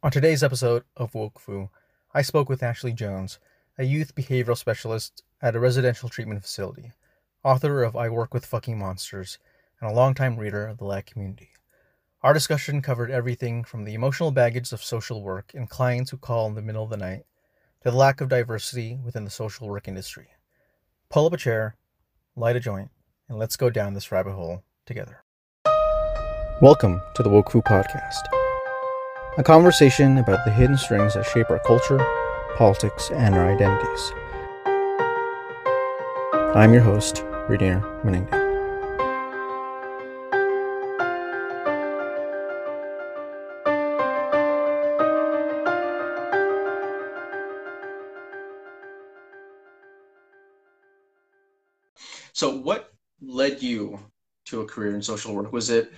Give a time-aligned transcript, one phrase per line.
[0.00, 1.70] On today's episode of Woke Fu,
[2.14, 3.40] I spoke with Ashley Jones,
[3.76, 6.92] a youth behavioral specialist at a residential treatment facility,
[7.42, 9.38] author of I Work with Fucking Monsters,
[9.80, 11.48] and a longtime reader of the LAC community.
[12.22, 16.46] Our discussion covered everything from the emotional baggage of social work and clients who call
[16.46, 17.24] in the middle of the night
[17.82, 20.28] to the lack of diversity within the social work industry.
[21.08, 21.74] Pull up a chair,
[22.36, 22.92] light a joint,
[23.28, 25.24] and let's go down this rabbit hole together.
[26.62, 28.22] Welcome to the Woke Fu Podcast,
[29.38, 32.04] a conversation about the hidden strings that shape our culture,
[32.56, 34.12] politics, and our identities.
[36.56, 38.46] I'm your host, Rainier Menington.
[52.32, 54.00] So, what led you
[54.46, 55.52] to a career in social work?
[55.52, 55.92] Was it,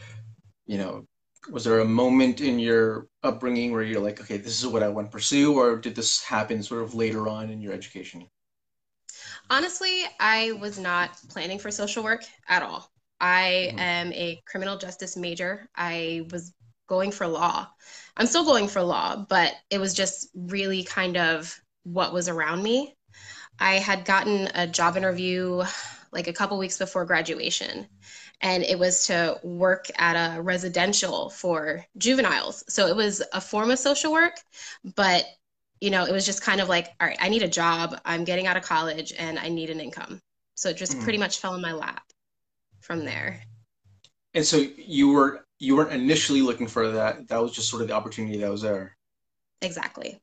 [0.67, 1.07] you know,
[1.49, 4.89] was there a moment in your upbringing where you're like, okay, this is what I
[4.89, 8.27] want to pursue, or did this happen sort of later on in your education?
[9.49, 12.91] Honestly, I was not planning for social work at all.
[13.21, 13.79] I mm-hmm.
[13.79, 15.69] am a criminal justice major.
[15.75, 16.53] I was
[16.89, 17.69] going for law.
[18.17, 22.63] I'm still going for law, but it was just really kind of what was around
[22.63, 22.97] me.
[23.59, 25.63] I had gotten a job interview
[26.13, 27.87] like a couple weeks before graduation
[28.43, 32.65] and it was to work at a residential for juveniles.
[32.69, 34.37] So it was a form of social work
[34.97, 35.25] but
[35.81, 37.99] you know it was just kind of like all right i need a job.
[38.05, 40.21] I'm getting out of college and i need an income.
[40.55, 41.03] So it just mm.
[41.03, 42.03] pretty much fell in my lap
[42.81, 43.41] from there.
[44.35, 47.29] And so you were you weren't initially looking for that.
[47.29, 48.97] That was just sort of the opportunity that was there.
[49.63, 50.21] Exactly.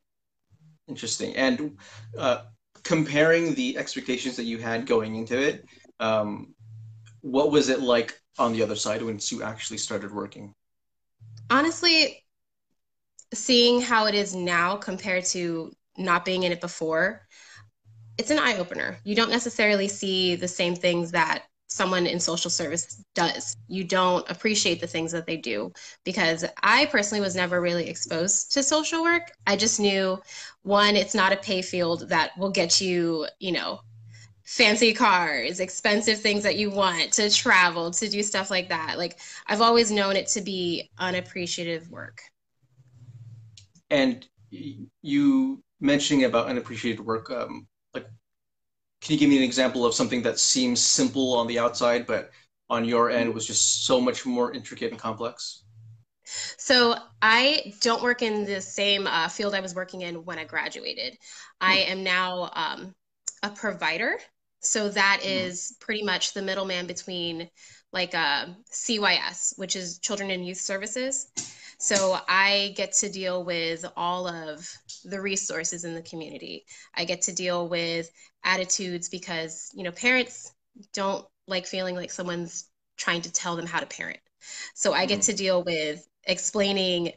[0.88, 1.36] Interesting.
[1.36, 1.78] And
[2.18, 2.44] uh,
[2.84, 5.66] comparing the expectations that you had going into it,
[6.00, 6.56] um,
[7.32, 10.54] what was it like on the other side once you actually started working?
[11.50, 12.24] Honestly,
[13.34, 17.28] seeing how it is now compared to not being in it before,
[18.18, 18.98] it's an eye opener.
[19.04, 23.58] You don't necessarily see the same things that someone in social service does.
[23.68, 25.74] You don't appreciate the things that they do
[26.06, 29.32] because I personally was never really exposed to social work.
[29.46, 30.20] I just knew
[30.64, 33.82] one, it's not a pay field that will get you, you know,
[34.48, 38.98] fancy cars, expensive things that you want to travel, to do stuff like that.
[38.98, 42.22] Like I've always known it to be unappreciative work.
[43.90, 48.08] And you mentioning about unappreciated work, um, like
[49.02, 52.32] can you give me an example of something that seems simple on the outside, but
[52.70, 55.66] on your end was just so much more intricate and complex?
[56.58, 60.46] So I don't work in the same uh, field I was working in when I
[60.46, 61.18] graduated.
[61.60, 61.92] I hmm.
[61.92, 62.96] am now um,
[63.44, 64.18] a provider.
[64.60, 65.30] So that hmm.
[65.30, 67.50] is pretty much the middleman between
[67.94, 71.28] like a uh, CYS, which is Children and Youth Services.
[71.80, 74.68] So I get to deal with all of
[75.06, 76.66] the resources in the community.
[76.96, 78.10] I get to deal with
[78.44, 80.52] attitudes because, you know, parents
[80.94, 84.20] don't like feeling like someone's trying to tell them how to parent.
[84.74, 85.32] So I get mm-hmm.
[85.32, 87.14] to deal with explaining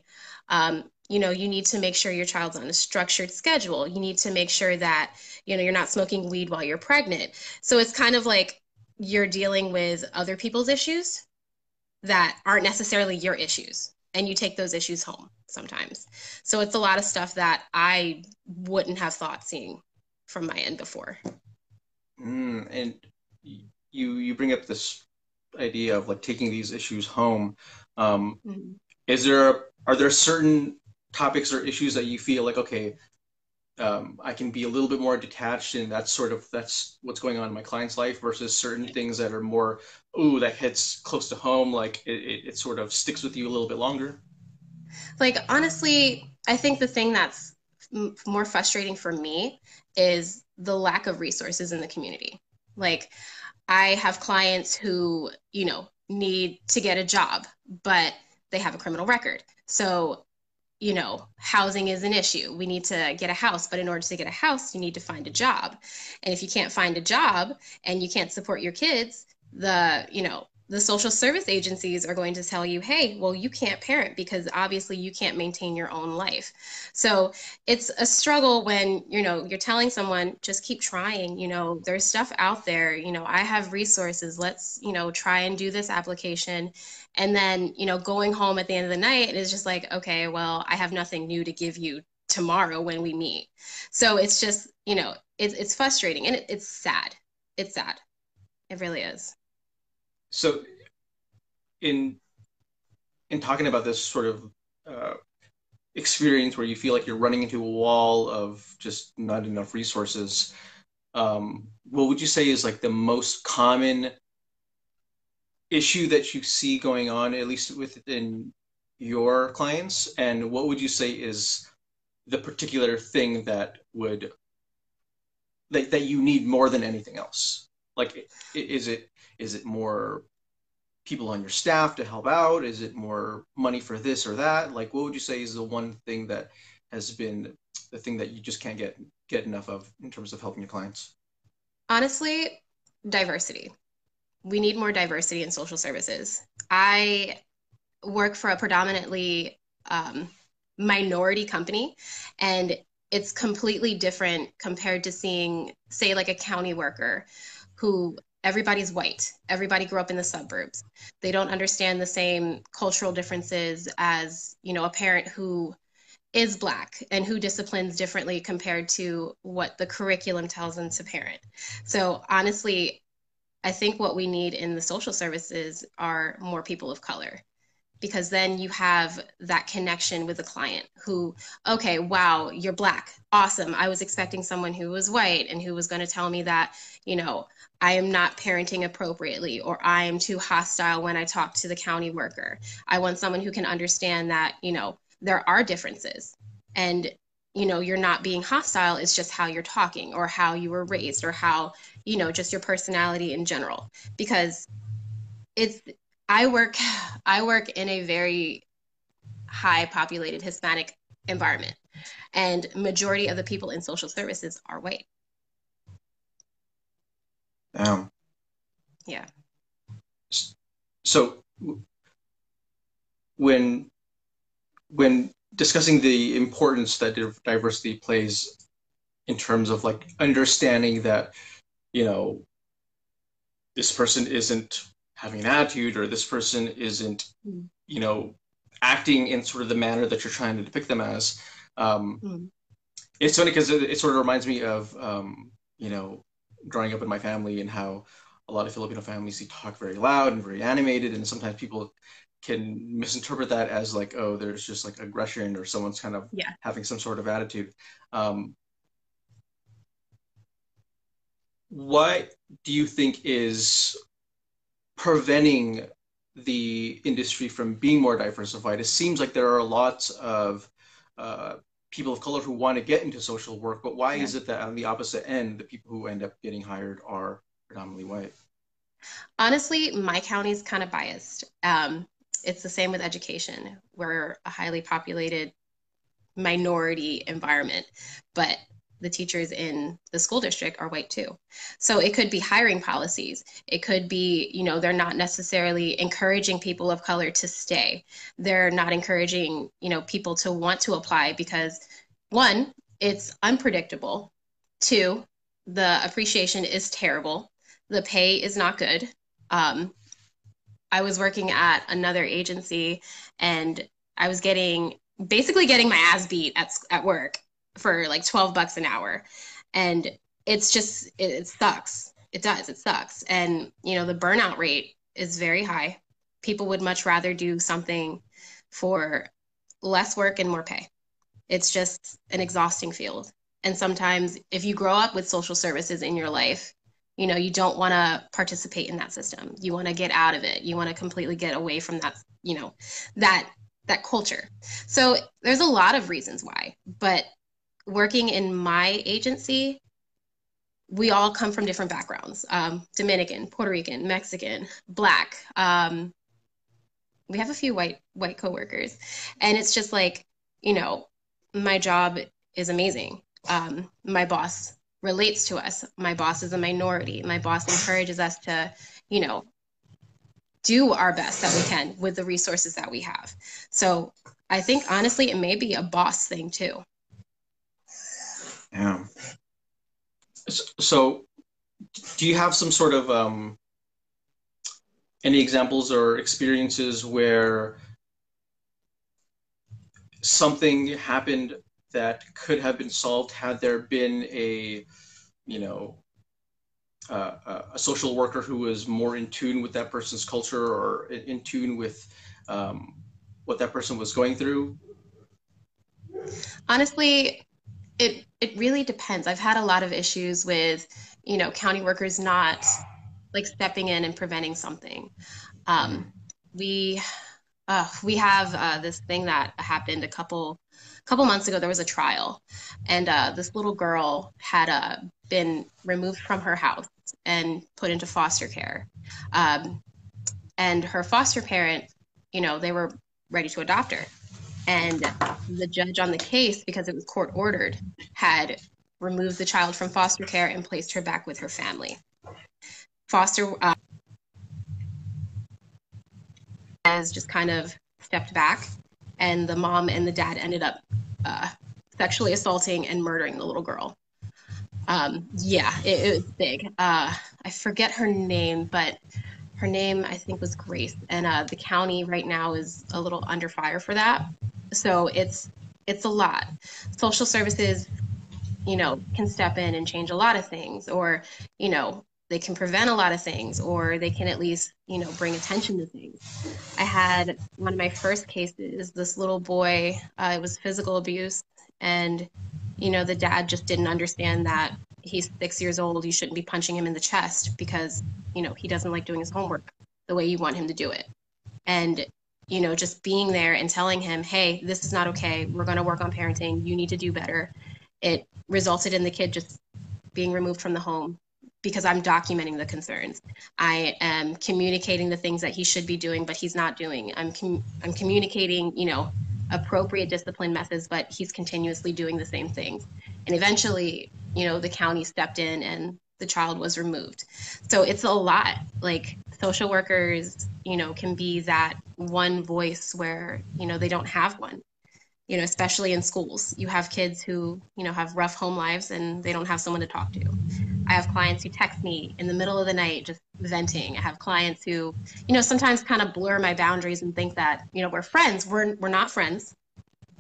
[0.49, 3.99] um, you know you need to make sure your child's on a structured schedule you
[3.99, 5.13] need to make sure that
[5.47, 8.61] you know you're not smoking weed while you're pregnant so it's kind of like
[8.99, 11.25] you're dealing with other people's issues
[12.03, 16.07] that aren't necessarily your issues and you take those issues home sometimes
[16.43, 19.81] so it's a lot of stuff that i wouldn't have thought seeing
[20.31, 21.19] from my end before.
[22.25, 22.95] Mm, and
[23.43, 25.05] you you bring up this
[25.59, 27.57] idea of like taking these issues home.
[27.97, 28.73] Um, mm-hmm.
[29.07, 30.77] Is there are there certain
[31.13, 32.97] topics or issues that you feel like okay,
[33.81, 37.21] um, I can be a little bit more detached and that's sort of that's what's
[37.21, 39.81] going on in my client's life versus certain things that are more
[40.19, 43.49] ooh that hits close to home like it, it, it sort of sticks with you
[43.49, 44.21] a little bit longer.
[45.19, 47.55] Like honestly, I think the thing that's
[48.27, 49.61] more frustrating for me
[49.97, 52.41] is the lack of resources in the community.
[52.77, 53.11] Like,
[53.69, 57.47] I have clients who, you know, need to get a job,
[57.83, 58.15] but
[58.51, 59.43] they have a criminal record.
[59.67, 60.25] So,
[60.81, 62.55] you know, housing is an issue.
[62.57, 64.95] We need to get a house, but in order to get a house, you need
[64.95, 65.77] to find a job.
[66.23, 70.23] And if you can't find a job and you can't support your kids, the, you
[70.23, 74.15] know, the social service agencies are going to tell you, hey, well, you can't parent
[74.15, 76.53] because obviously you can't maintain your own life.
[76.93, 77.33] So
[77.67, 82.05] it's a struggle when, you know, you're telling someone, just keep trying, you know, there's
[82.05, 85.91] stuff out there, you know, I have resources, let's, you know, try and do this
[85.91, 86.71] application.
[87.17, 89.93] And then, you know, going home at the end of the night is just like,
[89.93, 93.49] okay, well, I have nothing new to give you tomorrow when we meet.
[93.91, 97.17] So it's just, you know, it's, it's frustrating and it, it's sad.
[97.57, 97.97] It's sad.
[98.69, 99.35] It really is
[100.31, 100.63] so
[101.81, 102.17] in
[103.31, 104.51] in talking about this sort of
[104.87, 105.15] uh,
[105.95, 110.53] experience where you feel like you're running into a wall of just not enough resources,
[111.15, 114.11] um, what would you say is like the most common
[115.71, 118.53] issue that you see going on, at least within
[118.99, 120.13] your clients?
[120.19, 121.69] And what would you say is
[122.27, 124.33] the particular thing that would
[125.71, 127.69] that, that you need more than anything else?
[127.97, 129.10] Like, is it
[129.41, 130.23] is it more
[131.05, 132.65] people on your staff to help out?
[132.65, 134.73] Is it more money for this or that?
[134.73, 136.51] Like, what would you say is the one thing that
[136.93, 137.57] has been
[137.91, 138.97] the thing that you just can't get
[139.29, 141.17] get enough of in terms of helping your clients?
[141.89, 142.63] Honestly,
[143.09, 143.73] diversity.
[144.43, 146.43] We need more diversity in social services.
[146.71, 147.41] I
[148.05, 149.59] work for a predominantly
[149.91, 150.31] um,
[150.79, 151.97] minority company,
[152.39, 152.77] and
[153.11, 157.27] it's completely different compared to seeing, say, like a county worker
[157.75, 159.33] who everybody's white.
[159.49, 160.83] Everybody grew up in the suburbs.
[161.21, 165.75] They don't understand the same cultural differences as, you know, a parent who
[166.33, 171.41] is black and who disciplines differently compared to what the curriculum tells them to parent.
[171.85, 173.03] So honestly,
[173.65, 177.41] I think what we need in the social services are more people of color
[178.01, 181.35] because then you have that connection with the client who
[181.67, 183.15] okay wow you're black.
[183.33, 183.75] Awesome.
[183.75, 186.75] I was expecting someone who was white and who was going to tell me that
[187.05, 187.47] you know
[187.81, 191.77] I am not parenting appropriately or I am too hostile when I talk to the
[191.77, 192.59] county worker.
[192.87, 196.37] I want someone who can understand that, you know, there are differences.
[196.77, 197.11] And
[197.55, 200.85] you know, you're not being hostile, it's just how you're talking or how you were
[200.85, 201.73] raised or how,
[202.05, 203.91] you know, just your personality in general.
[204.17, 204.69] Because
[205.57, 205.83] it's
[206.31, 206.77] I work
[207.27, 208.63] I work in a very
[209.47, 210.97] high populated Hispanic
[211.29, 211.75] environment
[212.33, 215.05] and majority of the people in social services are white
[217.75, 218.11] um,
[219.07, 219.27] yeah.
[221.05, 221.43] So
[223.37, 223.89] when
[224.89, 228.57] when discussing the importance that diversity plays
[229.27, 231.35] in terms of like understanding that
[231.93, 232.43] you know
[233.77, 234.90] this person isn't
[235.21, 237.65] having an attitude or this person isn't mm.
[237.87, 238.35] you know
[238.83, 241.41] acting in sort of the manner that you're trying to depict them as
[241.77, 242.49] um, mm.
[243.21, 246.25] it's funny because it, it, sort of reminds me of um, you know
[246.69, 248.05] growing up in my family and how
[248.49, 251.95] a lot of Filipino families talk very loud and very animated, and sometimes people
[252.43, 256.51] can misinterpret that as like, oh, there's just like aggression or someone's kind of yeah.
[256.61, 257.73] having some sort of attitude.
[258.13, 258.57] Um,
[261.69, 262.33] what
[262.65, 263.97] do you think is
[265.01, 265.87] preventing
[266.37, 268.81] the industry from being more diversified?
[268.81, 270.69] It seems like there are lots of
[271.17, 271.55] uh,
[271.91, 274.25] people of color who want to get into social work, but why yeah.
[274.25, 277.41] is it that on the opposite end, the people who end up getting hired are
[277.67, 278.35] predominantly white?
[279.39, 281.45] Honestly, my county is kind of biased.
[281.63, 282.07] Um,
[282.45, 283.79] it's the same with education.
[283.97, 285.55] We're a highly populated
[286.37, 287.87] minority environment,
[288.35, 288.59] but
[289.01, 291.37] the teachers in the school district are white too.
[291.79, 293.45] So it could be hiring policies.
[293.67, 298.05] It could be, you know, they're not necessarily encouraging people of color to stay.
[298.39, 301.81] They're not encouraging, you know, people to want to apply because
[302.31, 304.33] one, it's unpredictable.
[304.81, 305.25] Two,
[305.67, 307.51] the appreciation is terrible.
[307.89, 309.09] The pay is not good.
[309.51, 309.95] Um,
[310.93, 313.03] I was working at another agency
[313.39, 313.87] and
[314.17, 314.95] I was getting
[315.27, 317.39] basically getting my ass beat at, at work
[317.81, 319.25] for like 12 bucks an hour.
[319.75, 320.11] And
[320.47, 322.13] it's just it, it sucks.
[322.33, 322.69] It does.
[322.69, 323.23] It sucks.
[323.25, 325.99] And you know the burnout rate is very high.
[326.43, 328.23] People would much rather do something
[328.71, 329.29] for
[329.83, 330.89] less work and more pay.
[331.49, 333.33] It's just an exhausting field.
[333.65, 336.75] And sometimes if you grow up with social services in your life
[337.21, 339.55] you know you don't want to participate in that system.
[339.61, 340.63] You want to get out of it.
[340.63, 342.75] You want to completely get away from that you know
[343.17, 343.51] that
[343.87, 344.49] that culture.
[344.87, 347.25] So there's a lot of reasons why but
[347.87, 349.81] working in my agency,
[350.89, 355.37] we all come from different backgrounds um, Dominican, Puerto Rican, Mexican, Black.
[355.57, 356.13] Um,
[357.29, 358.99] we have a few white white coworkers,
[359.41, 360.27] and it's just like
[360.63, 361.07] you know,
[361.55, 362.19] my job
[362.55, 363.23] is amazing.
[363.49, 365.85] Um, my boss relates to us.
[365.97, 367.23] My boss is a minority.
[367.23, 368.73] My boss encourages us to,
[369.09, 369.45] you know,
[370.63, 373.33] do our best that we can with the resources that we have.
[373.71, 374.13] So
[374.51, 376.85] I think honestly, it may be a boss thing too.
[378.73, 379.05] Yeah.
[380.49, 381.25] So,
[382.17, 383.59] do you have some sort of um,
[385.25, 387.77] any examples or experiences where
[390.23, 391.57] something happened
[391.93, 394.85] that could have been solved had there been a,
[395.47, 395.97] you know,
[397.09, 401.41] uh, a social worker who was more in tune with that person's culture or in
[401.41, 402.07] tune with
[402.49, 402.95] um,
[403.47, 404.79] what that person was going through?
[406.69, 407.43] Honestly,
[408.01, 409.27] it it really depends.
[409.27, 410.87] I've had a lot of issues with,
[411.23, 412.67] you know, county workers not
[413.35, 415.11] like stepping in and preventing something.
[415.67, 416.13] Um,
[416.55, 417.01] we
[417.69, 420.59] uh, we have uh, this thing that happened a couple
[421.05, 421.59] couple months ago.
[421.61, 422.43] There was a trial,
[422.89, 424.97] and uh, this little girl had uh,
[425.29, 426.89] been removed from her house
[427.27, 428.89] and put into foster care.
[429.33, 429.83] Um,
[430.57, 431.85] and her foster parent,
[432.33, 432.93] you know, they were
[433.31, 434.07] ready to adopt her.
[434.71, 435.03] And
[435.49, 437.77] the judge on the case, because it was court ordered,
[438.13, 438.61] had
[439.01, 441.99] removed the child from foster care and placed her back with her family.
[443.09, 443.75] Foster uh,
[446.85, 448.69] has just kind of stepped back,
[449.19, 450.79] and the mom and the dad ended up
[451.25, 451.49] uh,
[451.99, 453.97] sexually assaulting and murdering the little girl.
[454.87, 456.73] Um, yeah, it, it, was big.
[456.79, 457.13] Uh,
[457.45, 458.99] I forget her name, but
[459.57, 463.25] her name I think was Grace, and uh, the county right now is a little
[463.27, 464.27] under fire for that.
[464.73, 465.51] So it's
[465.87, 466.47] it's a lot.
[466.97, 467.89] Social services,
[468.67, 471.23] you know, can step in and change a lot of things, or
[471.59, 474.99] you know, they can prevent a lot of things, or they can at least you
[474.99, 476.21] know bring attention to things.
[476.79, 478.93] I had one of my first cases.
[478.93, 481.43] This little boy, uh, it was physical abuse,
[481.81, 482.29] and
[482.81, 486.05] you know, the dad just didn't understand that he's six years old.
[486.05, 488.03] You shouldn't be punching him in the chest because,
[488.35, 489.71] you know, he doesn't like doing his homework
[490.09, 491.07] the way you want him to do it.
[491.67, 492.05] And,
[492.51, 495.47] you know, just being there and telling him, hey, this is not okay.
[495.47, 496.67] We're going to work on parenting.
[496.67, 497.53] You need to do better.
[498.03, 499.61] It resulted in the kid just
[500.13, 501.17] being removed from the home
[501.63, 503.23] because I'm documenting the concerns.
[503.59, 507.13] I am communicating the things that he should be doing, but he's not doing.
[507.17, 509.13] I'm com- I'm communicating, you know,
[509.53, 512.85] appropriate discipline methods, but he's continuously doing the same things.
[513.27, 517.25] And eventually, you know, the county stepped in and the child was removed.
[517.69, 518.59] So it's a lot.
[518.81, 524.09] Like social workers, you know, can be that one voice where, you know, they don't
[524.09, 524.63] have one.
[525.27, 526.57] You know, especially in schools.
[526.59, 529.81] You have kids who, you know, have rough home lives and they don't have someone
[529.81, 530.25] to talk to.
[530.89, 533.97] I have clients who text me in the middle of the night just venting.
[533.97, 534.93] I have clients who,
[535.29, 538.45] you know, sometimes kind of blur my boundaries and think that, you know, we're friends.
[538.45, 539.55] We're we're not friends.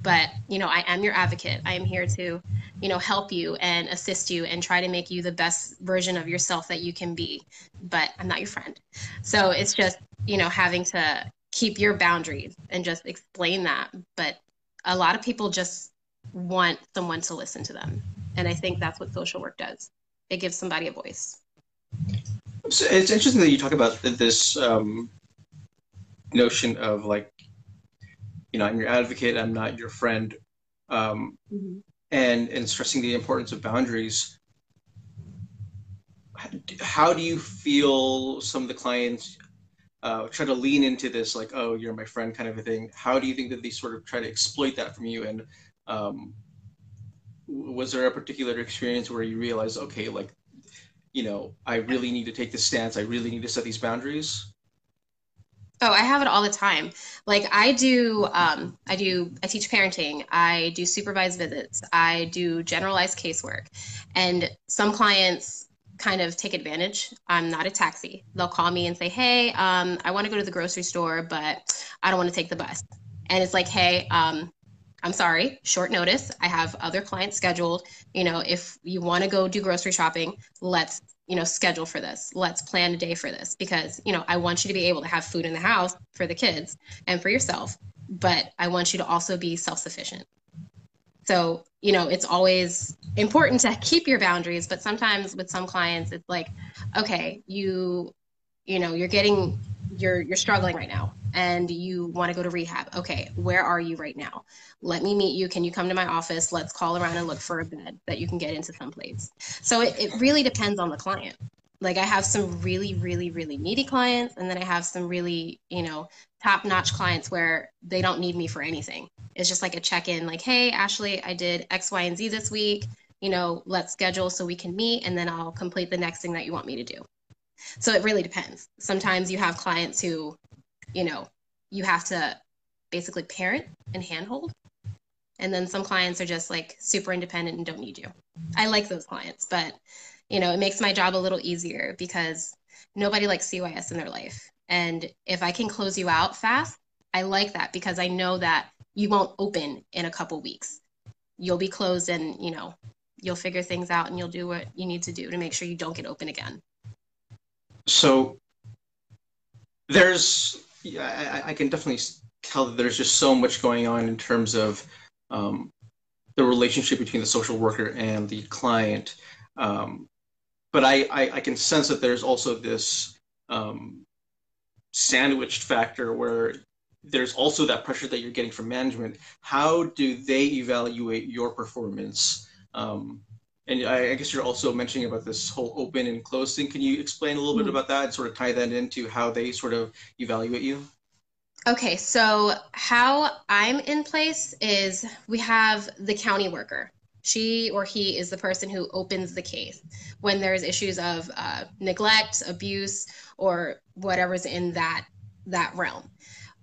[0.02, 1.60] But, you know, I am your advocate.
[1.64, 2.40] I am here to,
[2.80, 6.16] you know, help you and assist you and try to make you the best version
[6.16, 7.42] of yourself that you can be.
[7.82, 8.78] But I'm not your friend.
[9.22, 13.90] So it's just, you know, having to keep your boundaries and just explain that.
[14.16, 14.38] But
[14.84, 15.92] a lot of people just
[16.32, 18.02] want someone to listen to them.
[18.36, 19.90] And I think that's what social work does
[20.30, 21.38] it gives somebody a voice.
[22.68, 25.10] So it's interesting that you talk about this um,
[26.32, 27.29] notion of like,
[28.52, 30.34] you know, I'm your advocate, I'm not your friend,
[30.88, 31.78] um, mm-hmm.
[32.10, 34.38] and and stressing the importance of boundaries.
[36.80, 39.36] How do you feel some of the clients
[40.02, 42.90] uh, try to lean into this, like, oh, you're my friend, kind of a thing?
[42.94, 45.44] How do you think that they sort of try to exploit that from you, and
[45.86, 46.32] um,
[47.46, 50.32] was there a particular experience where you realized, okay, like,
[51.12, 52.96] you know, I really need to take this stance.
[52.96, 54.49] I really need to set these boundaries.
[55.82, 56.90] Oh, I have it all the time.
[57.26, 60.24] Like I do, um, I do, I teach parenting.
[60.30, 61.80] I do supervised visits.
[61.92, 63.66] I do generalized casework,
[64.14, 67.14] and some clients kind of take advantage.
[67.28, 68.24] I'm not a taxi.
[68.34, 71.22] They'll call me and say, "Hey, um, I want to go to the grocery store,
[71.22, 72.82] but I don't want to take the bus."
[73.30, 74.52] And it's like, "Hey, um,
[75.02, 76.30] I'm sorry, short notice.
[76.40, 77.86] I have other clients scheduled.
[78.12, 82.00] You know, if you want to go do grocery shopping, let's, you know, schedule for
[82.00, 82.32] this.
[82.34, 85.00] Let's plan a day for this because, you know, I want you to be able
[85.02, 88.92] to have food in the house for the kids and for yourself, but I want
[88.92, 90.24] you to also be self sufficient.
[91.22, 96.10] So, you know, it's always important to keep your boundaries, but sometimes with some clients,
[96.10, 96.48] it's like,
[96.98, 98.12] okay, you,
[98.64, 99.56] you know, you're getting,
[99.96, 102.94] you're, you're struggling right now and you want to go to rehab.
[102.96, 104.44] Okay, where are you right now?
[104.82, 105.48] Let me meet you.
[105.48, 106.52] Can you come to my office?
[106.52, 109.30] Let's call around and look for a bed that you can get into someplace.
[109.38, 111.36] So it, it really depends on the client.
[111.80, 115.60] Like I have some really, really, really needy clients, and then I have some really,
[115.70, 116.08] you know,
[116.42, 119.08] top notch clients where they don't need me for anything.
[119.34, 122.28] It's just like a check in, like, hey, Ashley, I did X, Y, and Z
[122.28, 122.84] this week.
[123.22, 126.32] You know, let's schedule so we can meet, and then I'll complete the next thing
[126.34, 127.02] that you want me to do.
[127.78, 128.68] So it really depends.
[128.78, 130.36] Sometimes you have clients who
[130.94, 131.26] you know,
[131.70, 132.36] you have to
[132.90, 134.52] basically parent and handhold.
[135.38, 138.08] And then some clients are just like super independent and don't need you.
[138.56, 139.72] I like those clients, but
[140.28, 142.54] you know, it makes my job a little easier because
[142.94, 144.50] nobody likes CYS in their life.
[144.68, 146.78] And if I can close you out fast,
[147.12, 150.80] I like that because I know that you won't open in a couple weeks.
[151.38, 152.74] You'll be closed and, you know,
[153.20, 155.66] you'll figure things out and you'll do what you need to do to make sure
[155.66, 156.60] you don't get open again.
[157.86, 158.38] So
[159.88, 162.02] there's yeah, I, I, can definitely
[162.42, 164.84] tell that there's just so much going on in terms of
[165.30, 165.70] um,
[166.36, 169.16] the relationship between the social worker and the client.
[169.56, 170.08] Um,
[170.72, 173.18] but I, I, I, can sense that there's also this
[173.48, 174.04] um,
[174.92, 176.54] sandwiched factor where
[177.02, 179.16] there's also that pressure that you're getting from management.
[179.40, 182.48] How do they evaluate your performance?
[182.74, 183.20] Um,
[183.70, 186.68] and I, I, guess you're also mentioning about this whole open and closed thing.
[186.68, 187.66] Can you explain a little mm-hmm.
[187.66, 190.84] bit about that and sort of tie that into how they sort of evaluate you?
[191.68, 196.90] Okay, so how I'm in place is we have the county worker.
[197.22, 199.82] She or he is the person who opens the case
[200.20, 205.06] when there's issues of uh, neglect, abuse, or whatever's in that
[205.46, 206.10] that realm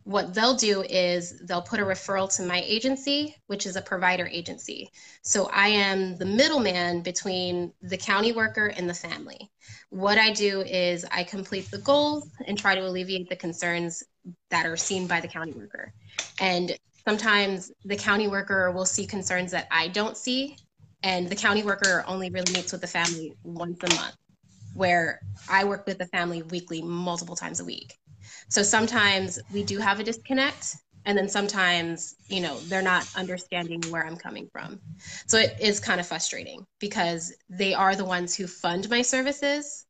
[0.07, 4.25] what they'll do is they'll put a referral to my agency, which is a provider
[4.27, 4.89] agency.
[5.21, 9.51] So I am the middleman between the county worker and the family.
[9.89, 14.01] What I do is I complete the goals and try to alleviate the concerns
[14.49, 15.91] that are seen by the county worker.
[16.39, 20.55] And sometimes the county worker will see concerns that I don't see,
[21.03, 24.15] and the county worker only really meets with the family once a month,
[24.71, 27.93] where I work with the family weekly, multiple times a week.
[28.49, 30.75] So sometimes we do have a disconnect
[31.05, 34.79] and then sometimes you know they're not understanding where i'm coming from.
[35.25, 39.85] So it is kind of frustrating because they are the ones who fund my services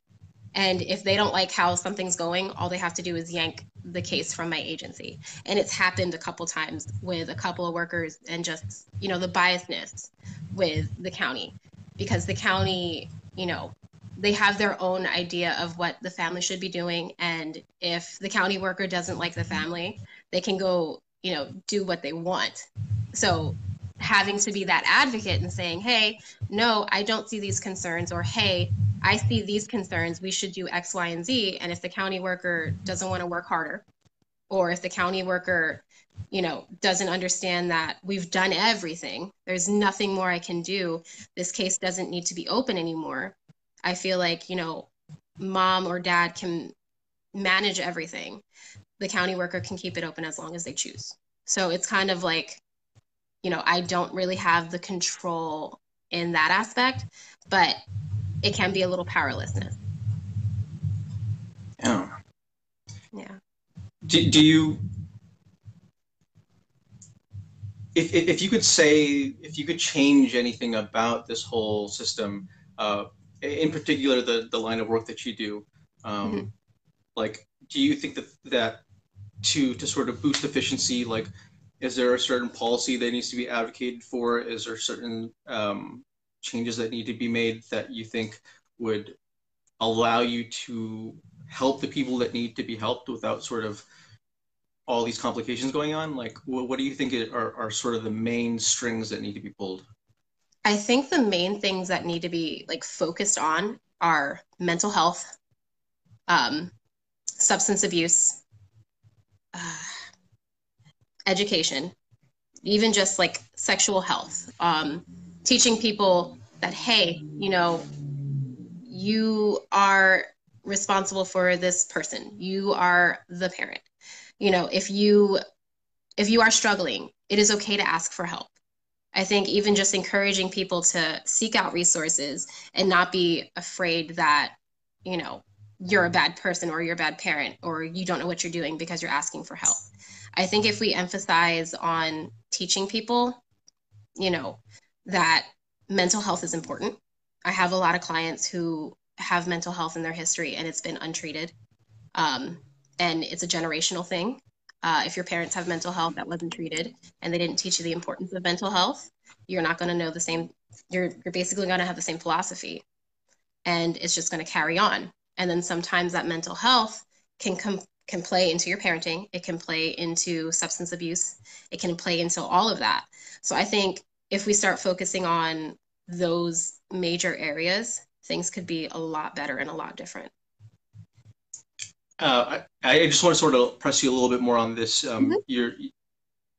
[0.55, 3.65] and if they don't like how something's going all they have to do is yank
[3.83, 5.19] the case from my agency.
[5.45, 9.19] And it's happened a couple times with a couple of workers and just you know
[9.19, 10.09] the biasness
[10.55, 11.53] with the county
[11.97, 13.71] because the county you know
[14.19, 17.11] they have their own idea of what the family should be doing.
[17.19, 19.99] And if the county worker doesn't like the family
[20.31, 22.67] they can go you know do what they want.
[23.13, 23.55] So
[23.99, 26.19] having to be that advocate and saying hey
[26.49, 28.71] no i don't see these concerns or hey
[29.01, 31.57] i see these concerns we should do x y and z.
[31.57, 33.83] And if the county worker doesn't want to work harder
[34.49, 35.83] or if the county worker
[36.29, 41.01] you know doesn't understand that we've done everything there's nothing more i can do
[41.35, 43.35] this case doesn't need to be open anymore
[43.87, 44.89] I feel like, you know,
[45.39, 46.73] mom or dad can
[47.33, 48.41] manage everything.
[48.99, 51.13] The county worker can keep it open as long as they choose.
[51.45, 52.59] So it's kind of like,
[53.43, 55.79] you know, I don't really have the control
[56.11, 57.05] in that aspect,
[57.47, 57.77] but
[58.43, 59.77] it can be a little powerlessness.
[61.79, 62.09] Yeah.
[63.13, 63.35] Yeah.
[64.05, 64.79] Do, do you
[67.95, 73.05] if, if you could say if you could change anything about this whole system uh,
[73.41, 75.65] in particular the the line of work that you do
[76.03, 76.47] um, mm-hmm.
[77.15, 78.79] like do you think that that
[79.41, 81.27] to to sort of boost efficiency like
[81.79, 84.39] is there a certain policy that needs to be advocated for?
[84.39, 86.03] Is there certain um,
[86.41, 88.39] changes that need to be made that you think
[88.79, 89.15] would
[89.79, 91.15] allow you to
[91.47, 93.83] help the people that need to be helped without sort of
[94.87, 96.15] all these complications going on?
[96.15, 99.33] Like what, what do you think are, are sort of the main strings that need
[99.33, 99.85] to be pulled
[100.67, 105.37] I think the main things that need to be like focused on are mental health,
[106.27, 106.71] um,
[107.25, 108.43] substance abuse,
[109.53, 109.77] uh,
[111.25, 111.93] education,
[112.63, 114.51] even just like sexual health.
[114.59, 115.05] Um,
[115.45, 117.81] teaching people that hey, you know,
[118.83, 120.25] you are
[120.65, 122.41] responsible for this person.
[122.41, 123.79] You are the parent.
[124.37, 125.39] You know, if you
[126.17, 128.49] if you are struggling, it is okay to ask for help
[129.17, 134.53] I think even just encouraging people to seek out resources and not be afraid that,
[135.03, 135.41] you know,
[135.79, 138.51] you're a bad person or you're a bad parent or you don't know what you're
[138.51, 139.75] doing because you're asking for help.
[140.35, 143.43] I think if we emphasize on teaching people,
[144.15, 144.59] you know,
[145.07, 145.47] that
[145.89, 146.95] mental health is important.
[147.43, 150.81] I have a lot of clients who have mental health in their history and it's
[150.81, 151.51] been untreated.
[152.13, 152.59] Um,
[152.99, 154.39] and it's a generational thing.
[154.83, 157.83] Uh, if your parents have mental health that wasn't treated and they didn't teach you
[157.83, 159.09] the importance of mental health,
[159.47, 160.49] you're not going to know the same.
[160.89, 162.83] You're you're basically going to have the same philosophy,
[163.65, 165.11] and it's just going to carry on.
[165.37, 167.03] And then sometimes that mental health
[167.39, 169.27] can come can play into your parenting.
[169.33, 171.35] It can play into substance abuse.
[171.71, 173.05] It can play into all of that.
[173.41, 178.97] So I think if we start focusing on those major areas, things could be a
[178.97, 180.31] lot better and a lot different.
[182.19, 184.73] Uh, I, I, just want to sort of press you a little bit more on
[184.73, 185.05] this.
[185.05, 185.35] Um, mm-hmm.
[185.45, 185.73] You're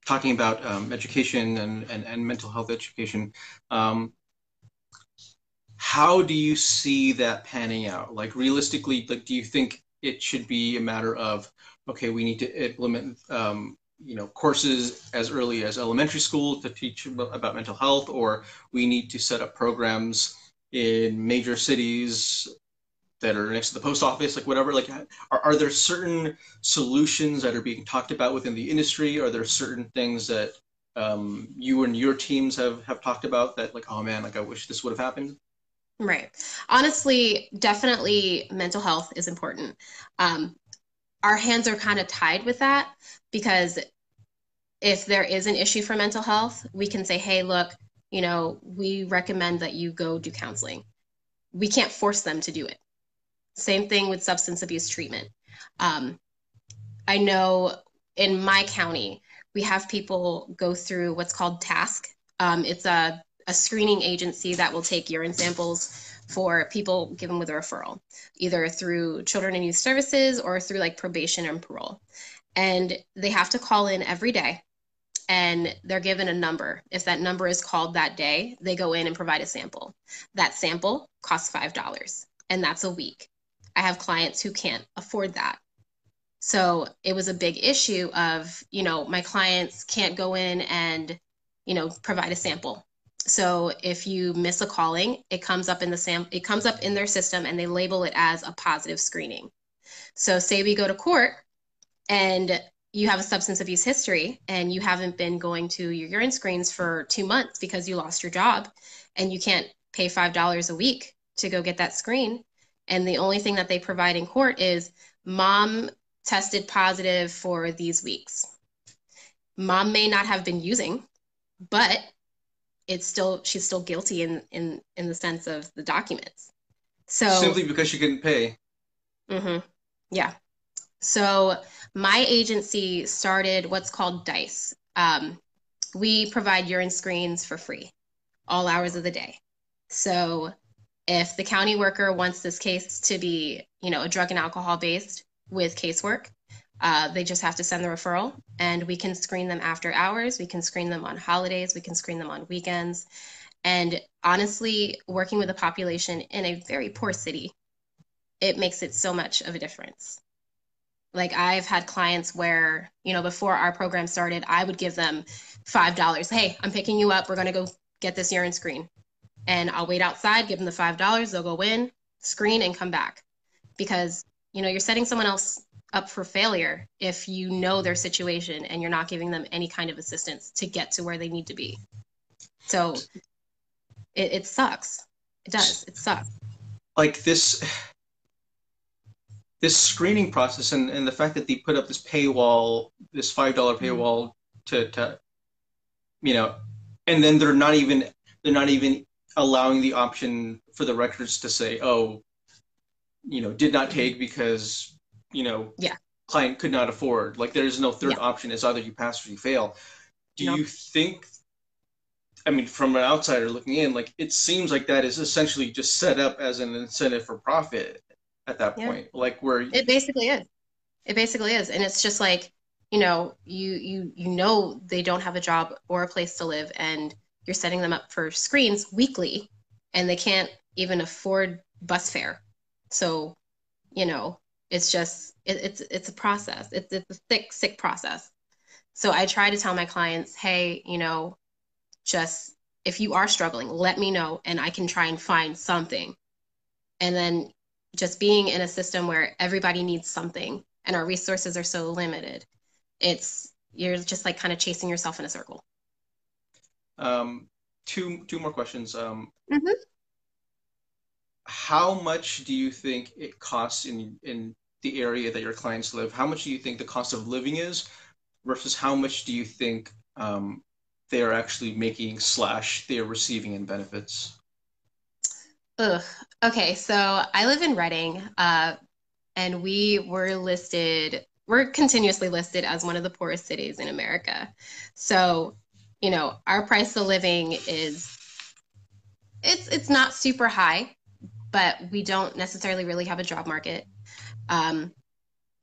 [0.07, 3.33] talking about um, education and, and, and mental health education.
[3.71, 4.13] Um,
[5.77, 8.15] how do you see that panning out?
[8.15, 11.51] Like realistically, like do you think it should be a matter of
[11.89, 16.71] okay, we need to implement um, you know courses as early as elementary school to
[16.71, 20.37] teach about mental health, or we need to set up programs
[20.73, 22.49] in major cities
[23.21, 24.73] that are next to the post office, like whatever?
[24.73, 29.21] Like, are, are there certain solutions that are being talked about within the industry?
[29.21, 30.53] Are there certain things that
[30.99, 34.41] um, you and your teams have have talked about that like oh man like i
[34.41, 35.37] wish this would have happened
[36.01, 36.31] right
[36.69, 39.77] honestly definitely mental health is important
[40.19, 40.57] um,
[41.23, 42.89] our hands are kind of tied with that
[43.31, 43.79] because
[44.81, 47.73] if there is an issue for mental health we can say hey look
[48.11, 50.83] you know we recommend that you go do counseling
[51.53, 52.79] we can't force them to do it
[53.59, 55.29] same thing with substance abuse treatment
[55.81, 56.19] um,
[57.07, 57.75] i know
[58.17, 59.23] in my county
[59.55, 62.07] we have people go through what's called TASC.
[62.39, 67.49] Um, it's a, a screening agency that will take urine samples for people given with
[67.49, 67.99] a referral,
[68.37, 72.01] either through Children and Youth Services or through like probation and parole.
[72.55, 74.63] And they have to call in every day
[75.29, 76.83] and they're given a number.
[76.91, 79.95] If that number is called that day, they go in and provide a sample.
[80.35, 83.29] That sample costs $5 and that's a week.
[83.79, 85.61] I have clients who can't afford that.
[86.41, 91.17] So it was a big issue of, you know, my clients can't go in and,
[91.65, 92.85] you know, provide a sample.
[93.25, 96.81] So if you miss a calling, it comes up in the sam it comes up
[96.83, 99.49] in their system and they label it as a positive screening.
[100.17, 101.35] So say we go to court
[102.09, 102.61] and
[102.93, 106.73] you have a substance abuse history and you haven't been going to your urine screens
[106.73, 108.69] for 2 months because you lost your job
[109.15, 112.43] and you can't pay $5 a week to go get that screen
[112.89, 114.91] and the only thing that they provide in court is
[115.25, 115.91] mom
[116.25, 118.47] tested positive for these weeks.
[119.57, 121.03] Mom may not have been using,
[121.71, 121.99] but
[122.87, 126.53] it's still she's still guilty in in in the sense of the documents.
[127.07, 128.59] So simply because she couldn't pay.
[129.31, 129.59] Mm-hmm.
[130.11, 130.33] Yeah.
[131.01, 131.63] So
[131.95, 134.75] my agency started what's called DICE.
[134.97, 135.39] Um,
[135.95, 137.91] we provide urine screens for free,
[138.47, 139.39] all hours of the day.
[139.89, 140.53] So
[141.09, 144.77] if the county worker wants this case to be, you know, a drug and alcohol
[144.77, 146.27] based, with casework.
[146.81, 150.39] Uh, they just have to send the referral, and we can screen them after hours.
[150.39, 151.75] We can screen them on holidays.
[151.75, 153.07] We can screen them on weekends.
[153.65, 157.53] And honestly, working with a population in a very poor city,
[158.41, 160.21] it makes it so much of a difference.
[161.13, 165.25] Like I've had clients where, you know, before our program started, I would give them
[165.67, 166.31] $5.
[166.31, 167.29] Hey, I'm picking you up.
[167.29, 167.67] We're going to go
[168.01, 168.89] get this urine screen.
[169.49, 171.33] And I'll wait outside, give them the $5.
[171.33, 173.25] They'll go in, screen, and come back.
[173.77, 178.65] Because you know you're setting someone else up for failure if you know their situation
[178.65, 181.47] and you're not giving them any kind of assistance to get to where they need
[181.47, 181.79] to be
[182.67, 182.95] so
[184.15, 185.07] it, it sucks
[185.45, 186.29] it does it sucks
[186.97, 187.65] like this
[189.61, 193.55] this screening process and, and the fact that they put up this paywall this five
[193.55, 193.85] dollar mm-hmm.
[193.87, 194.77] paywall mm-hmm.
[194.77, 195.19] to, to
[196.21, 196.57] you know
[197.07, 198.05] and then they're not even
[198.43, 199.07] they're not even
[199.39, 202.23] allowing the option for the records to say oh
[203.27, 204.99] you know did not take because
[205.33, 205.95] you know yeah
[206.27, 208.19] client could not afford like there's no third yeah.
[208.19, 209.77] option it's either you pass or you fail
[210.37, 210.59] do nope.
[210.59, 211.27] you think
[212.47, 215.97] i mean from an outsider looking in like it seems like that is essentially just
[215.97, 218.03] set up as an incentive for profit
[218.49, 218.87] at that yeah.
[218.87, 220.43] point like where it basically is
[221.05, 222.53] it basically is and it's just like
[222.91, 226.45] you know you you you know they don't have a job or a place to
[226.45, 227.15] live and
[227.49, 229.51] you're setting them up for screens weekly
[229.95, 232.43] and they can't even afford bus fare
[232.91, 233.37] so,
[233.91, 236.73] you know, it's just it, it's it's a process.
[236.73, 238.31] It's it's a thick, sick process.
[238.95, 241.37] So I try to tell my clients, hey, you know,
[242.05, 246.15] just if you are struggling, let me know and I can try and find something.
[247.01, 247.53] And then
[247.97, 252.45] just being in a system where everybody needs something and our resources are so limited,
[253.01, 255.63] it's you're just like kind of chasing yourself in a circle.
[256.99, 257.49] Um,
[257.87, 258.95] two two more questions.
[258.95, 259.71] Um, mm-hmm
[261.49, 266.13] how much do you think it costs in in the area that your clients live?
[266.13, 267.89] How much do you think the cost of living is
[268.45, 270.63] versus how much do you think um,
[271.11, 274.39] they are actually making slash they are receiving in benefits?
[275.79, 276.03] Ugh.
[276.45, 278.75] Okay, so I live in Reading, uh,
[279.35, 281.25] and we were listed.
[281.47, 284.53] We're continuously listed as one of the poorest cities in America.
[284.95, 285.57] So,
[286.01, 288.15] you know, our price of living is
[289.43, 290.97] it's it's not super high
[291.51, 293.87] but we don't necessarily really have a job market.
[294.49, 294.93] Um,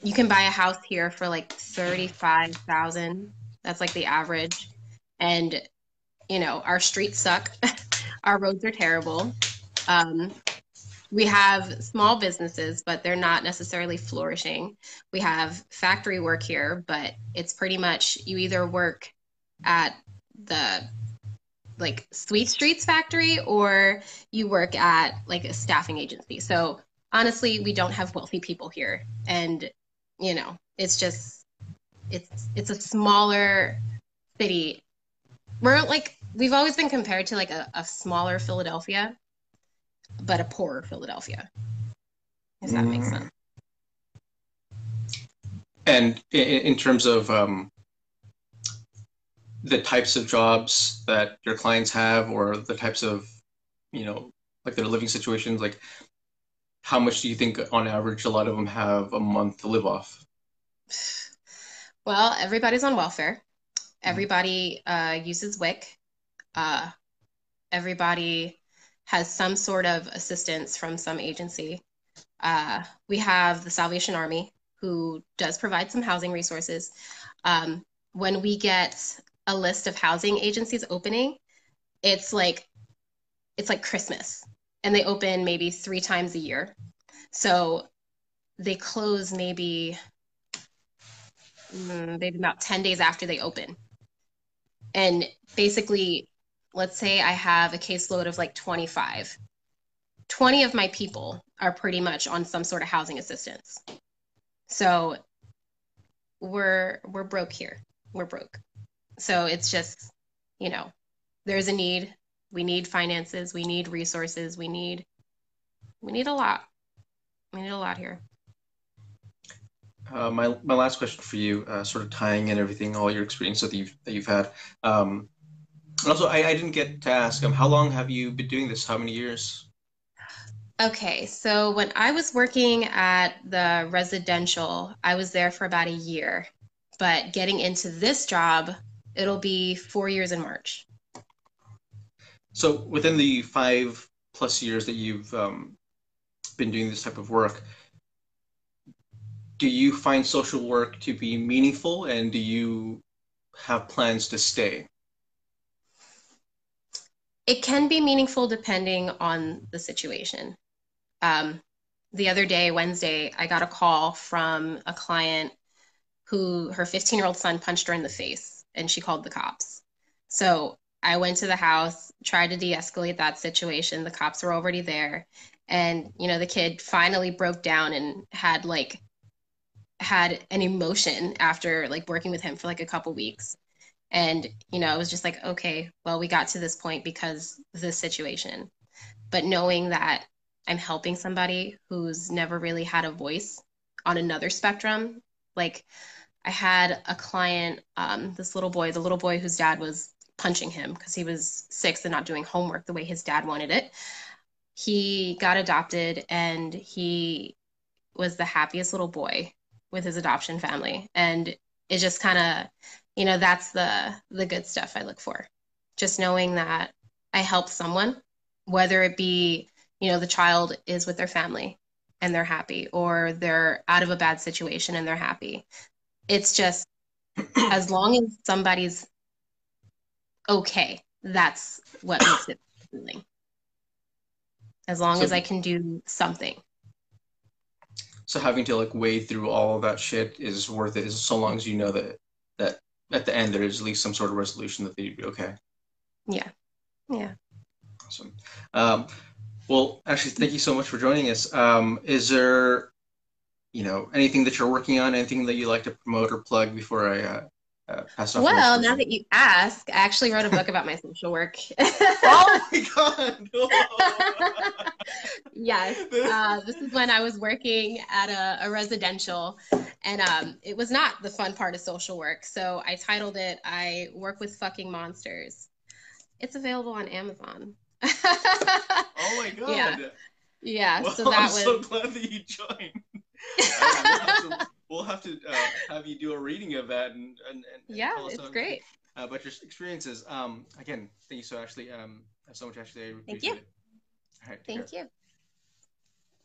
[0.02, 3.32] you can buy a house here for like thirty-five thousand.
[3.64, 4.70] That's like the average,
[5.20, 5.62] and
[6.30, 7.52] you know our streets suck.
[8.24, 9.34] our roads are terrible.
[9.88, 10.34] Um,
[11.12, 14.76] we have small businesses, but they're not necessarily flourishing.
[15.14, 19.08] We have factory work here, but it's pretty much you either work
[19.64, 19.96] at
[20.44, 20.84] the
[21.78, 26.40] like Sweet Streets factory or you work at like a staffing agency.
[26.40, 26.80] So
[27.12, 29.06] honestly, we don't have wealthy people here.
[29.28, 29.70] And,
[30.20, 31.46] you know, it's just
[32.12, 33.80] it's it's a smaller
[34.40, 34.84] city
[35.62, 39.18] we're like we've always been compared to like a, a smaller Philadelphia,
[40.24, 41.50] but a poorer Philadelphia.
[42.62, 43.12] If that makes Mm.
[43.12, 43.32] sense.
[45.88, 47.72] And in, in terms of um,
[49.66, 53.28] the types of jobs that your clients have, or the types of,
[53.92, 54.32] you know,
[54.64, 55.80] like their living situations, like
[56.84, 59.68] how much do you think on average a lot of them have a month to
[59.68, 60.24] live off?
[62.06, 63.44] Well, everybody's on welfare.
[64.04, 65.88] Everybody uh, uses WIC.
[66.54, 66.92] Uh,
[67.72, 68.60] everybody
[69.06, 71.82] has some sort of assistance from some agency.
[72.40, 76.92] Uh, we have the Salvation Army, who does provide some housing resources.
[77.44, 81.38] Um, when we get a list of housing agencies opening,
[82.02, 82.68] it's like
[83.58, 84.44] it's like Christmas,
[84.84, 86.76] and they open maybe three times a year.
[87.32, 87.88] So
[88.58, 89.98] they close maybe
[91.74, 93.76] mm, maybe about 10 days after they open.
[94.94, 96.30] And basically,
[96.74, 99.38] let's say I have a caseload of like 25.
[100.28, 103.78] 20 of my people are pretty much on some sort of housing assistance.
[104.68, 105.18] So
[106.40, 107.78] we're we're broke here.
[108.14, 108.60] We're broke.
[109.18, 110.12] So it's just,
[110.60, 110.92] you know,
[111.46, 112.14] there's a need.
[112.52, 115.06] We need finances, we need resources, we need
[116.02, 116.62] we need a lot.
[117.52, 118.22] We need a lot here.
[120.14, 123.24] Uh, my my last question for you, uh, sort of tying in everything, all your
[123.24, 124.52] experience that you've that you've had.
[124.84, 125.28] Um,
[126.04, 128.68] and also, I, I didn't get to ask, um, how long have you been doing
[128.68, 128.86] this?
[128.86, 129.68] How many years?
[130.82, 135.92] Okay, so when I was working at the residential, I was there for about a
[135.92, 136.48] year.
[137.00, 138.72] But getting into this job,
[139.16, 140.88] it'll be four years in March.
[142.54, 145.78] So within the five plus years that you've um,
[146.58, 147.62] been doing this type of work,
[149.58, 153.02] do you find social work to be meaningful, and do you
[153.58, 154.88] have plans to stay?
[157.48, 160.56] It can be meaningful depending on the situation.
[161.22, 161.62] Um,
[162.14, 165.52] the other day, Wednesday, I got a call from a client
[166.28, 169.30] who her 15 year old son punched her in the face and she called the
[169.30, 169.82] cops.
[170.28, 174.04] So I went to the house, tried to de escalate that situation.
[174.04, 175.28] The cops were already there.
[175.68, 179.00] And, you know, the kid finally broke down and had like,
[180.00, 183.56] had an emotion after like working with him for like a couple weeks.
[184.12, 187.60] And, you know, it was just like, okay, well, we got to this point because
[187.74, 188.70] this situation.
[189.32, 190.26] But knowing that
[190.68, 193.62] I'm helping somebody who's never really had a voice
[194.06, 195.22] on another spectrum,
[195.56, 195.84] like
[196.46, 200.70] I had a client, um, this little boy, the little boy whose dad was punching
[200.72, 203.92] him because he was six and not doing homework the way his dad wanted it.
[204.76, 207.56] He got adopted and he
[208.16, 209.54] was the happiest little boy
[209.92, 211.10] with his adoption family.
[211.16, 211.56] And
[211.90, 212.70] it just kind of,
[213.16, 215.48] you know, that's the the good stuff I look for.
[215.98, 216.94] Just knowing that
[217.34, 218.22] I help someone,
[218.66, 221.80] whether it be, you know, the child is with their family
[222.22, 225.66] and they're happy, or they're out of a bad situation and they're happy.
[226.28, 226.88] It's just
[227.56, 229.06] as long as somebody's
[230.50, 233.24] okay, that's what makes it fulfilling.
[234.88, 236.56] As long So- as I can do something.
[238.28, 241.56] So having to like wade through all of that shit is worth it, so long
[241.58, 242.18] as you know that
[242.58, 242.80] that
[243.12, 245.56] at the end there is at least some sort of resolution that they'd be okay.
[246.28, 246.50] Yeah.
[247.08, 247.34] Yeah.
[248.04, 248.34] Awesome.
[248.74, 249.08] Um,
[249.68, 251.54] well, Ashley, thank you so much for joining us.
[251.54, 252.92] Um, is there,
[253.76, 256.74] you know, anything that you're working on, anything that you like to promote or plug
[256.74, 257.42] before I uh,
[257.90, 258.44] uh, pass off?
[258.46, 261.58] Well, now that you ask, I actually wrote a book about my social work.
[261.78, 263.50] oh my god!
[265.54, 266.06] yes.
[266.16, 269.58] Uh, this is when I was working at a, a residential,
[270.06, 272.46] and um, it was not the fun part of social work.
[272.46, 275.68] So I titled it "I Work with Fucking Monsters."
[276.40, 277.74] It's available on Amazon.
[278.04, 279.70] oh my god!
[279.70, 279.98] Yeah.
[280.62, 281.02] yeah.
[281.02, 281.64] Well, so that I'm was.
[281.64, 283.04] so glad that you joined.
[283.60, 287.12] Uh, we'll have to, we'll have to uh, have you do a reading of that
[287.12, 288.84] and, and, and yeah, it's great.
[289.18, 290.24] uh, about your experiences.
[290.28, 291.92] Um, again, thank you so Ashley.
[291.92, 293.14] Um, so much, Ashley.
[293.26, 293.54] Thank you.
[293.54, 293.68] it.
[294.44, 294.86] All right, take care.
[294.86, 295.10] Thank you.